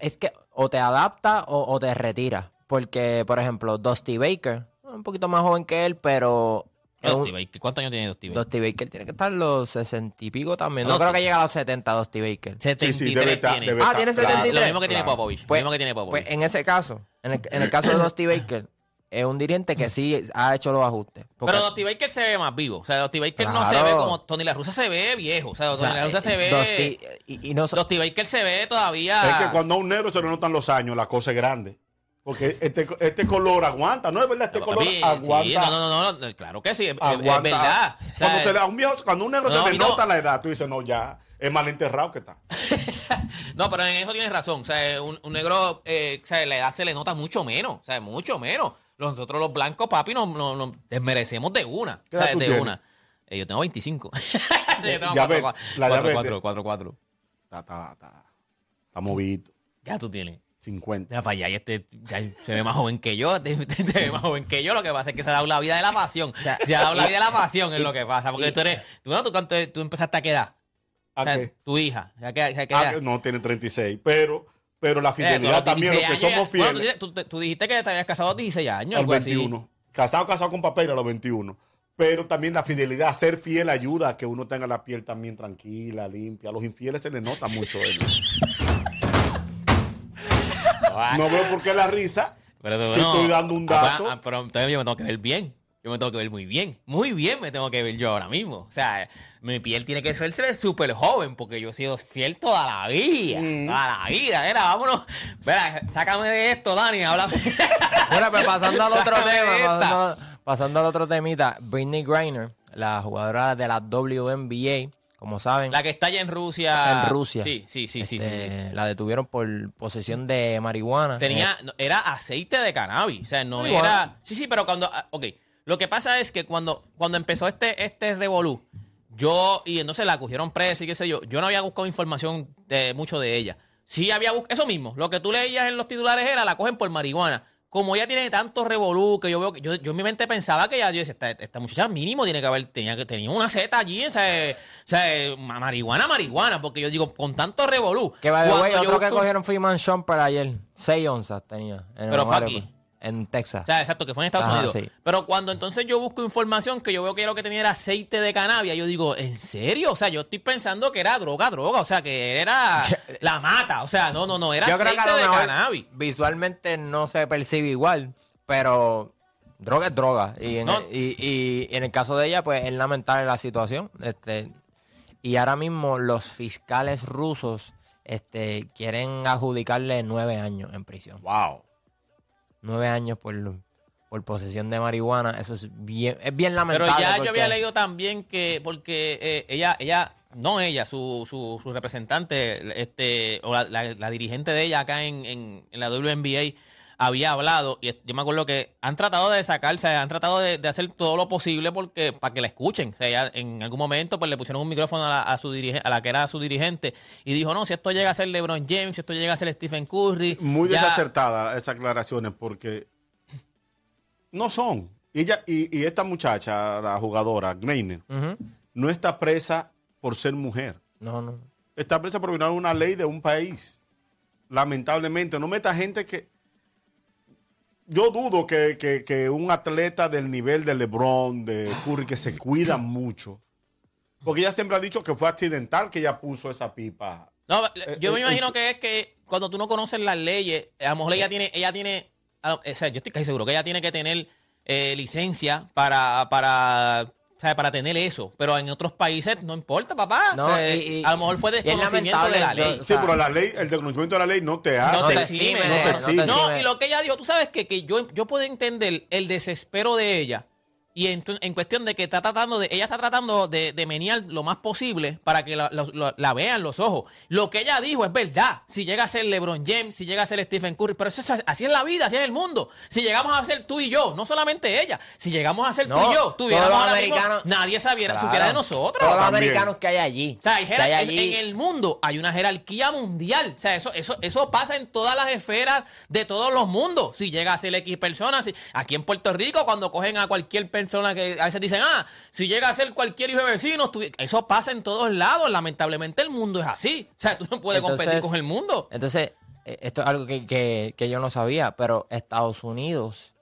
[0.00, 2.52] es que o te adapta o, o te retira.
[2.66, 6.66] Porque, por ejemplo, Dusty Baker, un poquito más joven que él, pero
[7.02, 7.60] Dusty Baker.
[7.60, 8.44] ¿Cuántos años tiene Dusty Baker?
[8.44, 10.88] Dusty Baker tiene que estar los 60 y pico también.
[10.88, 12.52] No Dusty- creo que llegue a los 70 Dusty Baker.
[12.58, 13.66] 73 Sí, sí, debe estar- tiene.
[13.66, 14.60] debe Ah, estar- tiene claro, 73.
[14.60, 15.16] Lo mismo que tiene claro.
[15.16, 15.46] Popovich.
[15.46, 16.22] Pues, lo mismo que tiene Popovich.
[16.24, 18.68] pues en ese caso, en el, en el caso de Dusty Baker,
[19.08, 21.24] es un dirigente que sí ha hecho los ajustes.
[21.38, 22.78] Porque- Pero Dusty Baker se ve más vivo.
[22.78, 25.50] O sea, Dusty Baker no se ve como Tony La Russa se ve viejo.
[25.50, 26.50] O sea, o sea, Tony La Russa se eh, ve.
[26.50, 29.30] Dusty- y, y no so- Dusty Baker se ve todavía.
[29.30, 31.78] Es que cuando a un negro se le notan los años, la cosa es grande.
[32.26, 34.46] Porque este, este color aguanta, ¿no es verdad?
[34.46, 35.44] Este color aguanta.
[35.44, 37.40] sí, no, no, no, no, claro que sí, es, es- aguanta.
[37.40, 37.96] verdad.
[38.00, 39.78] O sea, Cuando, se le- a un viejo, cuando a un negro No, se le
[39.78, 42.36] nota la edad, tú dices, no, ya es mal enterrado que está.
[43.54, 44.62] No, pero en eso tienes razón.
[44.62, 47.76] O sea, un, un negro, eh, o sea, la edad se le nota mucho menos.
[47.80, 48.72] O sea, mucho menos.
[48.98, 52.02] Nosotros los blancos, papi, nos, nos- nos desmerecemos de una.
[52.10, 52.60] ¿Qué O sea, de tienes?
[52.60, 52.82] una.
[53.28, 54.10] Eh, yo tengo 25.
[54.82, 56.40] yo tengo Ya 4, ves, 4, la 4, diabetes.
[56.40, 56.96] 4, 4, 4.
[57.44, 58.24] Está, está, está,
[58.88, 59.50] está movido.
[59.84, 60.38] Ya tú tienes.
[60.66, 61.14] 50.
[61.14, 64.00] Ya para allá, y este ya se ve más joven que yo, te- te- se
[64.00, 65.76] ve más joven que yo, lo que pasa es que se ha dado la vida
[65.76, 66.32] de la pasión.
[66.64, 68.82] se ha dado la vida de la pasión es lo que pasa, porque tú eres,
[69.02, 70.54] tú, no, tú, cuánto- tú empezaste a quedar,
[71.14, 71.54] ¿A qué?
[71.64, 73.98] tu hija, ¿a qué, a qué Ah, que no, tiene 36.
[74.04, 74.46] Pero,
[74.80, 76.98] pero la Eh, fidelidad también, los 16 que años somos bueno, fieles.
[76.98, 79.30] tú, tú- tú dijiste que te habías casado a los 16 años, al algo así.
[79.30, 79.68] 21.
[79.92, 81.56] Casado, casado con papel a los 21.
[81.96, 86.06] Pero también la fidelidad, ser fiel ayuda a que uno tenga la piel también tranquila,
[86.08, 86.50] limpia.
[86.50, 88.20] A los infieles se les nota mucho eso.
[91.16, 92.36] No veo por qué la risa.
[92.62, 94.10] Pero tú, Si estoy dando un ah, dato.
[94.10, 95.54] ah, pero entonces yo me tengo que ver bien.
[95.86, 96.80] Yo me tengo que ver muy bien.
[96.84, 98.66] Muy bien me tengo que ver yo ahora mismo.
[98.68, 99.08] O sea,
[99.40, 103.40] mi piel tiene que verse súper joven porque yo he sido fiel toda la vida.
[103.40, 103.66] Mm.
[103.66, 104.42] Toda la vida.
[104.44, 105.06] Mira, vámonos.
[105.46, 107.04] Mira, sácame de esto, Dani.
[107.04, 107.34] Háblame.
[108.10, 113.54] Mira, pues pasando al otro Sácame tema, pasando al otro temita, Britney Griner, la jugadora
[113.54, 117.02] de la WNBA, como saben, La que está allá en Rusia.
[117.04, 117.42] en Rusia.
[117.42, 118.74] Sí, sí, sí, sí, sí, este, sí.
[118.74, 121.18] La detuvieron por posesión de marihuana.
[121.18, 123.22] Tenía, Eh, era aceite de cannabis.
[123.22, 124.18] O sea, no era.
[124.22, 124.88] Sí, sí, pero cuando.
[124.92, 125.24] ah, Ok.
[125.64, 128.62] Lo que pasa es que cuando, cuando empezó este, este revolú,
[129.16, 132.54] yo, y entonces la cogieron presa y qué sé yo, yo no había buscado información
[132.68, 133.56] de mucho de ella.
[133.84, 136.76] Sí había buscado, eso mismo, lo que tú leías en los titulares era la cogen
[136.76, 137.44] por marihuana.
[137.76, 140.66] Como ella tiene tanto revolú que yo veo que yo, yo en mi mente pensaba
[140.66, 143.50] que ya yo decía, esta, esta muchacha mínimo tiene que haber, tenía que tenía una
[143.50, 148.14] Z allí, o sea, o sea, ma- marihuana, marihuana, porque yo digo, con tanto revolú.
[148.18, 150.54] Que way, cuando yo otro que cogieron fue Iman Shumpert ayer.
[150.72, 151.84] 6 onzas tenía.
[151.96, 152.60] En el Pero fue ovario, aquí.
[152.62, 152.75] pues,
[153.06, 153.62] En Texas.
[153.62, 154.72] O sea, exacto, que fue en Estados Ajá, Unidos.
[154.72, 154.90] sí.
[155.02, 158.20] Pero cuando entonces yo busco información que yo veo que lo que tenía era aceite
[158.20, 159.92] de cannabis, yo digo, ¿en serio?
[159.92, 161.80] O sea, yo estoy pensando que era droga, droga.
[161.80, 162.82] O sea, que era
[163.20, 163.82] la mata.
[163.84, 165.86] O sea, no, no, no, era Yo creo aceite que a lo de cannabis.
[165.92, 168.14] visualmente no se percibe igual,
[168.44, 169.14] pero
[169.58, 170.34] droga es droga.
[170.40, 170.78] Y en, No.
[170.78, 173.90] el, y, y en el caso de ella, pues es lamentable la situación.
[174.02, 174.52] Este,
[175.22, 177.72] y ahora mismo los fiscales rusos
[178.04, 181.20] este, quieren adjudicarle nueve años en prisión.
[181.22, 181.62] Wow.
[182.66, 183.34] Nueve años por,
[184.10, 185.30] por posesión de marihuana.
[185.40, 187.02] Eso es bien, es bien Pero lamentable.
[187.04, 191.72] ya yo había leído también que, porque eh, ella, ella, no ella, su, su, su
[191.72, 196.54] representante, este, o la, la- la dirigente de ella acá en, en, en la WNBA,
[196.98, 200.68] había hablado, y yo me acuerdo que han tratado de sacarse, han tratado de, de
[200.68, 202.90] hacer todo lo posible porque para que la escuchen.
[202.94, 205.52] O sea, ella en algún momento pues le pusieron un micrófono a la, a su
[205.52, 208.28] dirige- a la que era su dirigente y dijo, no, si esto llega a ser
[208.28, 210.38] LeBron James, si esto llega a ser Stephen Curry.
[210.40, 212.86] Muy ya- desacertada esas aclaraciones porque
[214.32, 214.90] no son.
[215.12, 218.00] Y, ella, y, y esta muchacha, la jugadora, Greiner,
[218.74, 220.80] no está presa por ser mujer.
[221.00, 221.38] No, no.
[221.74, 223.82] Está presa por violar una ley de un país.
[224.48, 226.28] Lamentablemente, no meta gente que...
[227.86, 232.36] Yo dudo que, que- que un atleta del nivel de LeBron, de Curry, que se
[232.36, 233.40] cuidan mucho,
[234.24, 237.30] Porque ella siempre ha dicho que fue accidental que ella puso esa pipa.
[237.46, 240.68] No, Eh, yo me eh, imagino que es que cuando tú no conoces las leyes,
[240.80, 242.10] a lo mejor ella tiene, ella tiene,
[242.42, 244.26] o sea, yo estoy casi seguro que ella tiene que tener
[244.64, 248.32] eh, licencia para, para, o sea, para tener eso.
[248.38, 250.32] Pero en otros países no importa, papá.
[250.34, 252.78] No, O sea, y- y- a lo mejor fue desconocimiento de la ley.
[252.78, 255.00] Sí, sea, pero la ley, el desconocimiento de la ley no te hace.
[255.00, 256.26] No te exime, no te exime.
[256.26, 259.28] No, y lo que ella dijo, tú sabes que, que yo, yo puedo entender el
[259.28, 260.46] desespero de ella.
[260.98, 264.22] Y en, en cuestión de que está tratando de, ella está tratando de, de menear
[264.28, 267.04] lo más posible para que la, la- la- la vean los ojos.
[267.28, 268.62] Lo que ella dijo es verdad.
[268.66, 271.42] Si llega a ser LeBron James, si llega a ser Stephen Curry, pero eso es
[271.44, 272.70] así es la vida, así es el mundo.
[272.88, 275.98] Si llegamos a ser tú y yo, no solamente ella, si llegamos a ser tú
[276.10, 278.28] y yo, tuviéramos ahora mismo, americanos- nadie sabiera, Claro.
[278.28, 278.98] supiera de nosotros.
[278.98, 279.42] Todos los También.
[279.50, 280.36] americanos que hay allí.
[280.38, 283.52] O sea, hay hay en el mundo hay una jerarquía mundial.
[283.54, 287.18] O sea, eso, eso, eso pasa en todas las esferas de todos los mundos.
[287.18, 290.70] Si llega a ser X personas, si- aquí en Puerto Rico, cuando cogen a cualquier
[290.70, 294.02] persona que a veces dicen, ah, si llega a ser cualquier hijo de vecinos, tú-
[294.18, 295.50] eso pasa en todos lados.
[295.50, 297.08] Lamentablemente el mundo es así.
[297.10, 298.88] O sea, tú no puedes competir con el mundo.
[298.90, 299.32] Entonces,
[299.64, 303.34] eh, esto es algo que, que- que yo no sabía, pero Estados Unidos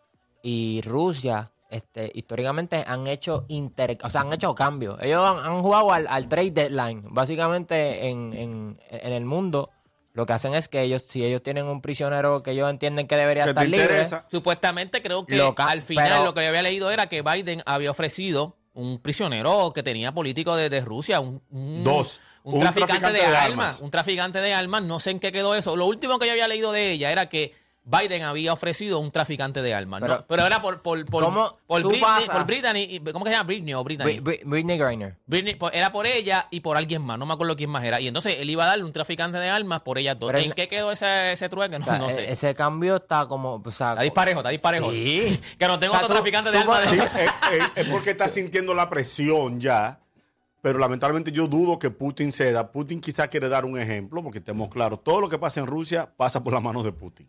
[0.43, 4.97] y Rusia este, históricamente han hecho inter, o sea, han hecho cambios.
[5.03, 7.03] Ellos han, han jugado al, al trade deadline.
[7.09, 9.71] Básicamente en, en- en el mundo
[10.15, 13.17] lo que hacen es que ellos, si ellos tienen un prisionero que ellos entienden que
[13.17, 14.25] debería que estar libre, interesa.
[14.31, 17.91] Supuestamente creo que al final pero- lo que yo había leído era que Biden había
[17.91, 22.21] ofrecido un prisionero que tenía político de, de Rusia, un, un- Dos.
[22.45, 23.81] un, Un traficante, traficante de, de armas, armas.
[23.81, 25.77] un traficante de armas, no sé en qué quedó eso.
[25.77, 27.53] Lo último que yo había leído de ella era que
[27.87, 30.07] Biden había ofrecido un traficante de armas, ¿no?
[30.07, 32.29] Pero- pero, era por por por, ¿Cómo por tú Britney, pasas?
[32.31, 33.47] por Brittany, ¿cómo que se llama?
[33.47, 34.13] Britney o Brittany.
[34.15, 35.19] Bri- Bri- Britney Griner.
[35.27, 38.01] Britney, por- era por ella y por alguien más, no me acuerdo quién más era.
[38.01, 40.33] Y entonces él iba a darle un traficante de armas por ellas dos.
[40.33, 41.79] Pero ¿En qué quedó ese, ese trueque?
[41.79, 42.33] No, O sea, no e- sé.
[42.33, 43.63] Ese cambio está como.
[43.63, 44.91] O sea, Está disparejo, está disparejo.
[44.91, 45.39] Sí.
[45.59, 46.89] que no tengo O sea, otro tú- traficante de armas.
[46.89, 50.01] Sí, de- es, es- es porque está sintiendo la presión ya.
[50.63, 52.73] Pero lamentablemente yo dudo que Putin ceda.
[52.73, 56.11] Putin quizá quiere dar un ejemplo, porque estemos claros, todo lo que pasa en Rusia
[56.17, 57.29] pasa por las manos de Putin.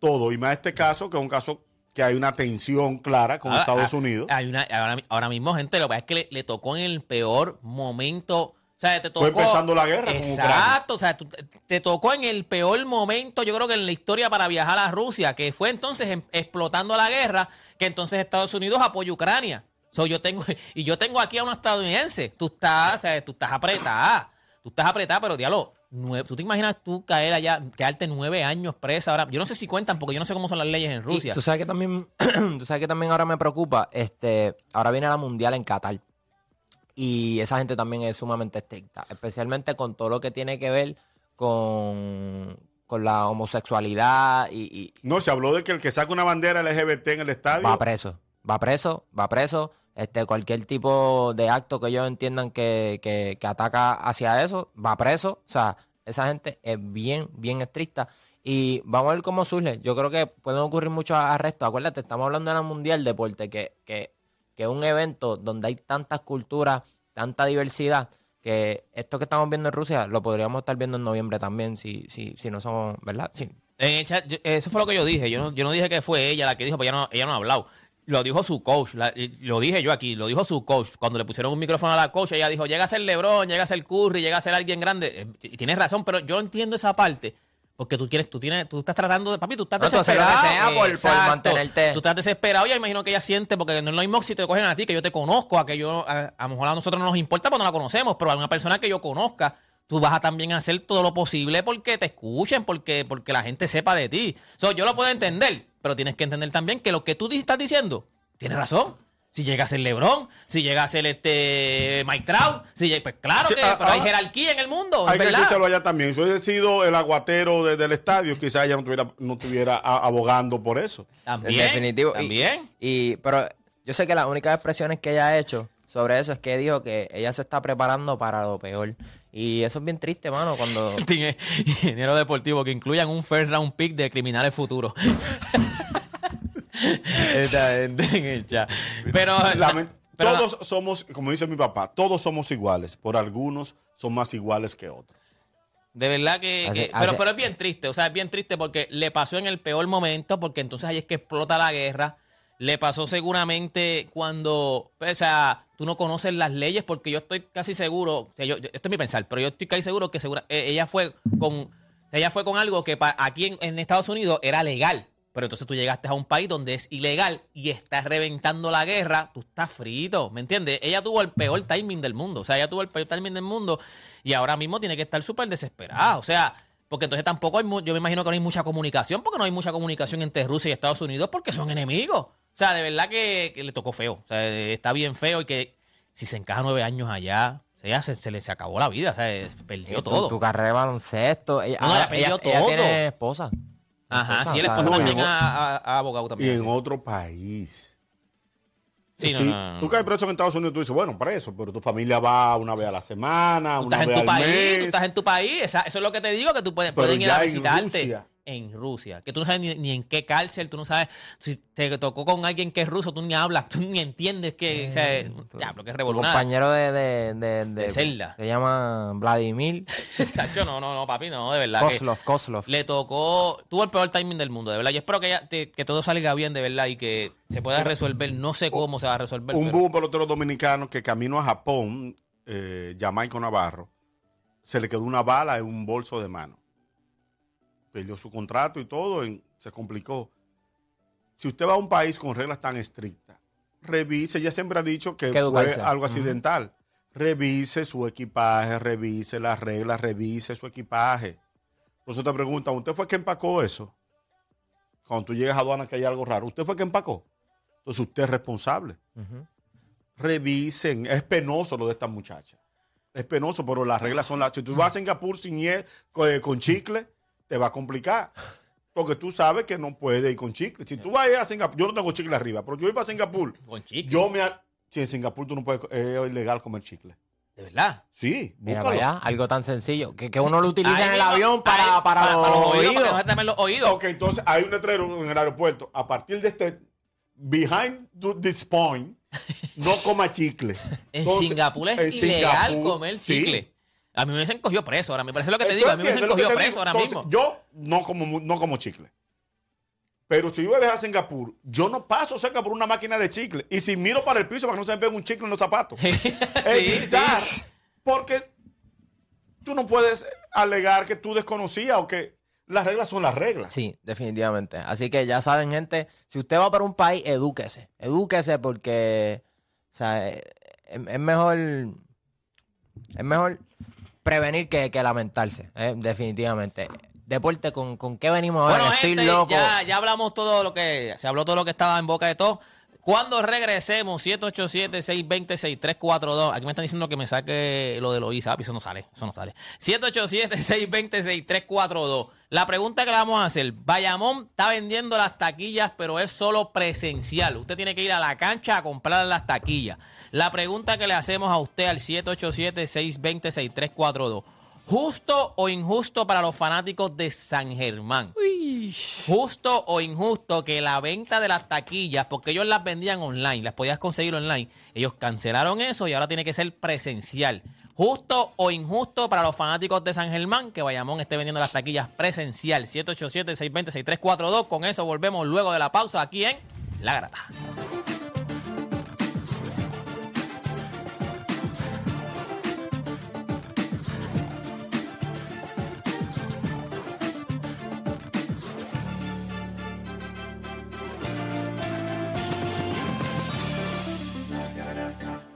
[0.00, 0.32] Todo.
[0.32, 3.60] Y más este caso, que es un caso que hay una tensión clara con Ah,
[3.60, 4.26] Estados ah, Unidos.
[4.30, 6.82] Hay una, ahora, ahora mismo, gente, lo que pasa es que le, le tocó en
[6.84, 8.40] el peor momento.
[8.42, 9.30] O sea, te tocó.
[9.30, 10.94] Fue empezando la guerra con Exacto.
[10.94, 11.28] O sea, tú-
[11.66, 14.90] te tocó en el peor momento, yo creo que en la historia para viajar a
[14.90, 19.64] Rusia, que fue entonces em- explotando la guerra, que entonces Estados Unidos apoya a Ucrania.
[19.92, 22.30] So, yo tengo, y yo tengo aquí a una estadounidense.
[22.30, 24.30] Tú estás, o sea, tú estás apretada.
[24.62, 28.74] Tú estás apretada, pero diablo, nue- ¿tú te imaginas tú caer allá, quedarte nueve años
[28.74, 29.28] presa ahora?
[29.30, 31.02] Yo no sé si cuentan, porque yo no sé cómo son las leyes en Y
[31.02, 31.34] Rusia.
[31.34, 32.08] tú sabes que también,
[32.58, 36.00] tú sabes que también ahora me preocupa, este, ahora viene la mundial en Qatar.
[36.94, 40.96] Y esa gente también es sumamente estricta, especialmente con todo lo que tiene que ver
[41.64, 46.24] con, con la homosexualidad y, y No, se habló de que el que saca una
[46.24, 47.66] bandera LGBT en el estadio.
[47.66, 49.70] va preso, va preso, va preso.
[49.94, 55.42] Este, cualquier tipo de acto que ellos entiendan que, que, ataca hacia eso, va preso.
[55.44, 58.08] O sea, esa gente es bien, bien estricta.
[58.42, 59.80] Y vamos a ver cómo surge.
[59.82, 61.68] Yo creo que pueden ocurrir muchos arrestos.
[61.68, 64.14] Acuérdate, estamos hablando de la Mundial Deporte, que, que,
[64.54, 68.08] que es un evento donde hay tantas culturas, tanta diversidad,
[68.40, 72.06] que esto que estamos viendo en Rusia lo podríamos estar viendo en noviembre también, si,
[72.08, 73.30] si, si no somos, ¿verdad?
[73.34, 73.50] Sí.
[73.76, 75.30] En el chat, eso fue lo que yo dije.
[75.30, 77.26] Yo no, yo no dije que fue ella la que dijo, porque ella no, ella
[77.26, 77.66] no ha hablado.
[78.10, 80.90] Lo dijo su coach, la- y lo dije yo aquí, lo dijo su coach.
[80.98, 83.62] Cuando le pusieron un micrófono a la coach, ella dijo, llega a ser Lebron, llega
[83.62, 85.22] a ser Curry, llega a ser alguien grande.
[85.22, 87.34] Eh, Y tienes razón, pero yo entiendo esa parte.
[87.76, 90.14] Porque tú quieres, tú tienes, tú estás tratando de, papi, tú estás No, tú haces
[90.14, 90.70] lo que desesperado.
[90.74, 93.96] sea por- por mantenerte- Tú estás desesperado, ya imagino que ella siente, porque no es
[93.96, 96.34] lo mismo si te cogen a ti, que yo te conozco, a que yo, a,
[96.36, 98.48] a lo mejor a nosotros no nos importa porque no la conocemos, pero a una
[98.50, 102.64] persona que yo conozca, tú vas a también hacer todo lo posible porque te escuchen,
[102.64, 104.36] porque, porque la gente sepa de ti.
[104.58, 107.58] So, yo lo puedo entender, pero tienes que entender también que lo que tú estás
[107.58, 108.06] diciendo,
[108.38, 108.96] tienes razón.
[109.32, 113.14] Si llega a ser LeBron, si llega a ser este Mike Trout, si llega- pues
[113.20, 114.02] claro Sí, que ah, pero hay ah.
[114.02, 115.38] jerarquía en el mundo, Hay que ¿verdad?
[115.38, 116.14] decírselo allá también.
[116.16, 120.04] Si hubiese sido el aguatero de- del estadio, quizás ella no estuviera, no estuviera a-
[120.04, 121.06] abogando por eso.
[121.22, 122.10] También, En definitivo.
[122.10, 122.70] Y- También.
[122.80, 123.48] Y, pero
[123.86, 126.82] yo sé que las únicas expresiones que ella ha hecho sobre eso es que dijo
[126.82, 128.96] que ella se está preparando para lo peor.
[129.32, 130.96] Y eso es bien triste, mano, cuando...
[131.06, 134.92] Tiene ingeniero deportivo que incluyan un first round pick de criminales futuros.
[137.34, 138.70] Esta gente en el chat.
[139.12, 142.96] Pero, Lament- pero- todos somos, como dice mi papá, todos somos iguales.
[142.96, 145.18] Por algunos son más iguales que otros.
[145.92, 149.10] de verdad que, pero, pero es bien triste, o sea, es bien triste porque le
[149.10, 152.16] pasó en el peor momento, porque entonces ahí es que explota la guerra.
[152.58, 157.72] Le pasó seguramente cuando, o sea, tú no conoces las leyes, porque yo estoy casi
[157.72, 160.20] seguro, o sea, yo, yo- esto es mi pensar, pero yo estoy casi seguro que
[160.20, 161.70] segura, eh, ella fue con,
[162.12, 165.06] ella fue con algo que pa- aquí en, Estados Unidos era legal.
[165.32, 169.30] Pero entonces tú llegaste a un país donde es ilegal y estás reventando la guerra,
[169.32, 170.80] tú estás frito, ¿me entiendes?
[170.82, 173.44] Ella tuvo el peor timing del mundo, o sea, ella tuvo el peor timing del
[173.44, 173.80] mundo
[174.22, 176.52] y ahora mismo tiene que estar súper desesperada, o sea,
[176.88, 179.50] porque entonces tampoco hay, yo me imagino que no hay mucha comunicación, porque no hay
[179.50, 182.26] mucha comunicación entre Rusia y Estados Unidos porque son enemigos.
[182.52, 185.44] O sea, de verdad que, que le tocó feo, o sea, está bien feo y
[185.44, 185.76] que
[186.12, 187.62] si se encaja nueve años allá,
[188.02, 190.28] se, se le se acabó la vida, o sea, perdió Tu- todo.
[190.28, 191.62] Tu, carrera de baloncesto.
[191.62, 192.66] Ella, No, ella perdió ella- ella todo.
[192.68, 193.50] tiene esposa.
[194.12, 196.50] Ajá, Esposa, sí, el esposo no, también y en- ha, abogado Y también.
[196.56, 196.66] en sí.
[196.68, 197.96] otro país.
[199.18, 199.80] Sí, no, Sí, no, no.
[199.80, 202.74] Tú caes preso en Estados Unidos, tú dices, bueno, preso, pero tu familia va una
[202.74, 204.78] vez a la semana, Tú una estás en vez tu al país, mes.
[204.78, 207.06] tú estás en tu país, eso es lo que te digo, que tú puedes, Pero
[207.06, 208.26] pueden ir a en visitarte Rusia.
[208.50, 211.08] En Rusia, que tú no sabes ni, ni en qué cárcel, tú no sabes,
[211.38, 214.88] si te tocó con alguien que es ruso, tú ni hablas, tú ni entiendes que,
[214.88, 215.30] o sea, que
[215.90, 216.32] es revolucionario.
[216.38, 218.34] compañero de, de, de, De celda.
[218.36, 219.84] Se llama Vladimir
[220.30, 221.80] Sacho, no, no, no, papi, no, de verdad.
[221.80, 222.22] que Kozlov.
[222.24, 222.64] Kozlov.
[222.66, 224.90] le tocó, tuvo el peor timing del mundo, de verdad.
[224.90, 227.82] Yo espero que, ella- te- que todo salga bien, de verdad, y que se pueda
[227.84, 228.32] resolver.
[228.32, 229.56] No sé cómo se va a resolver.
[229.56, 232.14] Un pero- búho pelotero dominicano que camino a Japón,
[232.46, 233.88] eh, Jamaica Navarro,
[234.62, 236.59] se le quedó una bala en un bolso de mano.
[237.92, 240.30] Perdió su contrato y todo, en- se complicó.
[241.36, 243.38] Si usted va a un país con reglas tan estrictas,
[243.82, 246.74] revise, ella siempre ha dicho que fue algo accidental.
[247.12, 251.38] Revise su equipaje, revise las reglas, revise su equipaje.
[252.04, 253.94] Por eso te preguntan, ¿usted fue que empacó eso?
[255.06, 257.26] Cuando tú llegas a aduana que hay algo raro, ¿usted fue que empacó?
[257.78, 258.96] Entonces usted es responsable
[260.16, 261.06] revisen.
[261.06, 262.58] Es penoso lo de esta muchacha.
[263.12, 264.52] Es penoso, pero las reglas son las.
[264.54, 265.58] Si tú vas a Singapur sin
[266.12, 267.08] con, eh, con chicle,
[267.50, 268.32] te va a complicar.
[268.92, 270.84] Porque tú sabes que no puedes ir con chicle.
[270.86, 272.92] Si tú vas a ir a Singapur, yo no tengo chicle arriba, pero yo voy
[272.92, 273.58] para Singapur.
[273.66, 274.40] Con chicle, Yo me.
[274.90, 275.80] Si en Singapur tú no puedes.
[275.90, 277.16] Es ilegal comer chicle.
[277.56, 278.04] de verdad.
[278.12, 278.98] Sí, Mira búscalo.
[279.00, 280.14] para allá, algo tan sencillo.
[280.14, 282.96] Que, que uno lo utiliza Ahí en el mismo, avión para, ahí, para, los, oídos,
[282.96, 283.22] oídos.
[283.24, 283.90] para los oídos.
[283.90, 285.90] Ok, entonces hay un letrero en el aeropuerto.
[285.92, 286.80] A partir de este.
[287.34, 289.16] Behind th- this point,
[289.76, 290.76] no coma chicle.
[291.12, 293.68] En Singapur es en ilegal Singapur, comer sí.
[294.20, 295.24] A mí me hubiesen cogido preso ahora.
[295.24, 295.88] Me parece lo que te digo.
[295.88, 296.78] A mí me hubiesen ¿Entiendes lo cogido preso digo?
[296.80, 297.30] ahora Entonces, mismo.
[297.30, 299.10] Yo no como, no como chicle.
[300.28, 303.18] Pero si yo voy a viajar a Singapur, yo no paso cerca por una máquina
[303.18, 303.66] de chicle.
[303.68, 305.50] Y si miro para el piso para que no se me pegue un chicle en
[305.50, 305.98] los zapatos.
[306.66, 307.28] Evitar.
[307.40, 307.62] sí.
[308.04, 308.48] Porque
[309.64, 313.74] tú no puedes alegar que tú desconocías o que las reglas son las reglas.
[313.74, 314.76] Sí, definitivamente.
[314.76, 317.88] Así que ya saben, gente, si usted va para un país, edúquese.
[317.98, 319.42] Edúquese porque,
[319.92, 320.42] o sea, es,
[320.86, 323.58] es mejor, es mejor
[324.22, 326.88] prevenir que, que lamentarse, eh, definitivamente.
[327.26, 328.78] Deporte, ¿con, ¿con qué venimos ahora?
[328.78, 329.50] Bueno, Estoy gente, loco.
[329.52, 332.34] ya, ya hablamos todo lo que, se habló todo lo que estaba en boca de
[332.34, 332.58] todos.
[333.02, 336.54] Cuando regresemos, 787-620-6342.
[336.54, 338.54] Aquí me están diciendo que me saque lo de Loisa.
[338.58, 339.54] Eso no sale, eso no sale.
[339.78, 342.28] 787-620-6342.
[342.50, 346.72] La pregunta que le vamos a hacer: Bayamón está vendiendo las taquillas, pero es solo
[346.72, 347.56] presencial.
[347.56, 349.96] Usted tiene que ir a la cancha a comprar las taquillas.
[350.30, 354.44] La pregunta que le hacemos a usted al 787-620-6342.
[354.90, 358.34] ¿Justo o injusto para los fanáticos de San Germán?
[359.24, 363.74] Justo o injusto que la venta de las taquillas, porque ellos las vendían online, las
[363.74, 367.62] podías conseguir online, ellos cancelaron eso y ahora tiene que ser presencial.
[367.94, 372.08] Justo o injusto para los fanáticos de San Germán que Bayamón esté vendiendo las taquillas
[372.08, 372.86] presencial.
[372.86, 374.66] 787-620-6342.
[374.66, 376.58] Con eso volvemos luego de la pausa aquí en
[377.00, 377.46] La Grata.